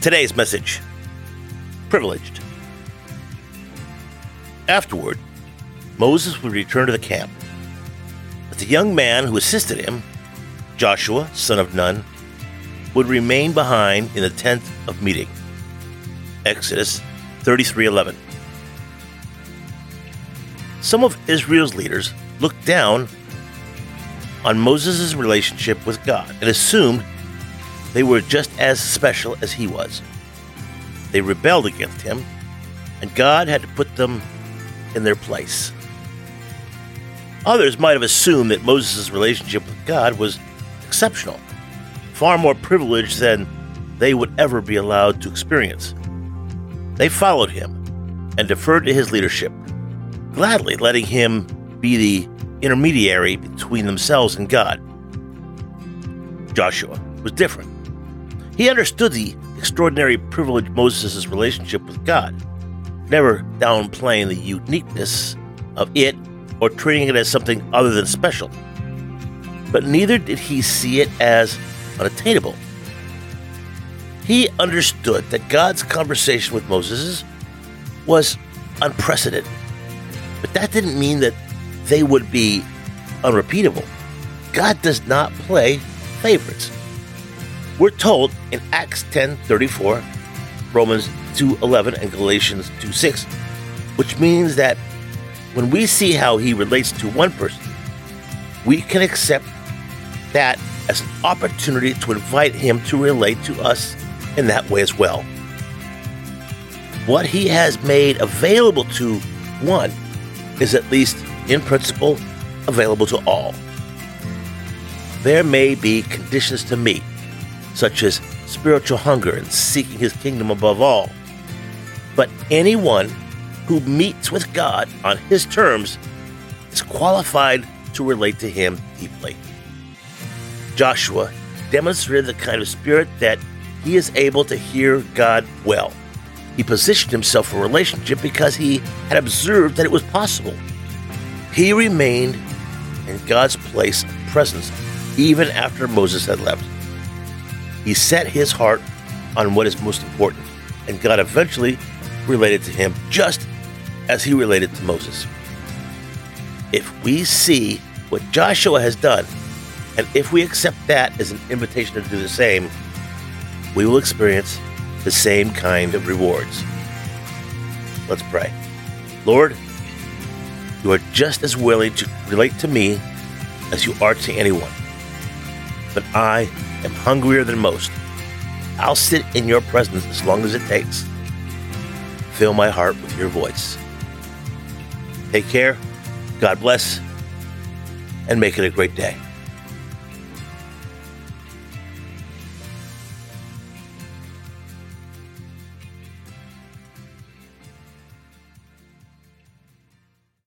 [0.00, 0.80] Today's message
[1.88, 2.40] Privileged.
[4.68, 5.18] Afterward,
[5.98, 7.32] Moses would return to the camp.
[8.48, 10.04] But the young man who assisted him,
[10.76, 12.04] Joshua, son of Nun,
[12.94, 15.26] would remain behind in the tent of meeting.
[16.46, 17.00] Exodus
[17.42, 18.14] 33:11.
[20.80, 23.08] Some of Israel's leaders looked down
[24.44, 27.02] on Moses' relationship with God and assumed
[27.98, 30.02] they were just as special as he was.
[31.10, 32.24] They rebelled against him,
[33.02, 34.22] and God had to put them
[34.94, 35.72] in their place.
[37.44, 40.38] Others might have assumed that Moses' relationship with God was
[40.86, 41.40] exceptional,
[42.12, 43.48] far more privileged than
[43.98, 45.92] they would ever be allowed to experience.
[46.94, 47.84] They followed him
[48.38, 49.52] and deferred to his leadership,
[50.34, 51.48] gladly letting him
[51.80, 52.28] be the
[52.62, 54.80] intermediary between themselves and God.
[56.54, 57.77] Joshua was different.
[58.58, 62.34] He understood the extraordinary privilege Moses' relationship with God,
[63.08, 65.36] never downplaying the uniqueness
[65.76, 66.16] of it
[66.60, 68.50] or treating it as something other than special.
[69.70, 71.56] But neither did he see it as
[72.00, 72.56] unattainable.
[74.24, 77.22] He understood that God's conversation with Moses
[78.06, 78.36] was
[78.82, 79.48] unprecedented.
[80.40, 81.34] But that didn't mean that
[81.84, 82.64] they would be
[83.22, 83.84] unrepeatable.
[84.52, 85.76] God does not play
[86.22, 86.72] favorites.
[87.78, 90.02] We're told in Acts 10:34,
[90.72, 93.24] Romans 2:11 and Galatians 2:6,
[93.94, 94.76] which means that
[95.54, 97.62] when we see how he relates to one person,
[98.66, 99.44] we can accept
[100.32, 100.58] that
[100.88, 103.94] as an opportunity to invite him to relate to us
[104.36, 105.24] in that way as well.
[107.06, 109.20] What he has made available to
[109.62, 109.92] one
[110.60, 111.16] is at least
[111.46, 112.18] in principle
[112.66, 113.54] available to all.
[115.22, 117.02] There may be conditions to meet
[117.78, 121.08] such as spiritual hunger and seeking his kingdom above all.
[122.16, 123.08] But anyone
[123.66, 125.96] who meets with God on his terms
[126.72, 129.36] is qualified to relate to him deeply.
[130.74, 131.30] Joshua
[131.70, 133.38] demonstrated the kind of spirit that
[133.84, 135.92] he is able to hear God well.
[136.56, 138.78] He positioned himself for relationship because he
[139.08, 140.54] had observed that it was possible.
[141.52, 142.36] He remained
[143.06, 144.72] in God's place of presence
[145.16, 146.67] even after Moses had left.
[147.88, 148.82] He set his heart
[149.34, 150.44] on what is most important,
[150.88, 151.78] and God eventually
[152.26, 153.48] related to him just
[154.10, 155.26] as he related to Moses.
[156.70, 159.24] If we see what Joshua has done,
[159.96, 162.68] and if we accept that as an invitation to do the same,
[163.74, 164.60] we will experience
[165.04, 166.62] the same kind of rewards.
[168.06, 168.52] Let's pray.
[169.24, 169.56] Lord,
[170.84, 173.00] you are just as willing to relate to me
[173.72, 174.72] as you are to anyone.
[175.94, 176.50] But I
[176.84, 177.90] am hungrier than most.
[178.78, 181.04] I'll sit in your presence as long as it takes.
[182.32, 183.76] Fill my heart with your voice.
[185.32, 185.76] Take care,
[186.40, 187.00] God bless,
[188.28, 189.16] and make it a great day.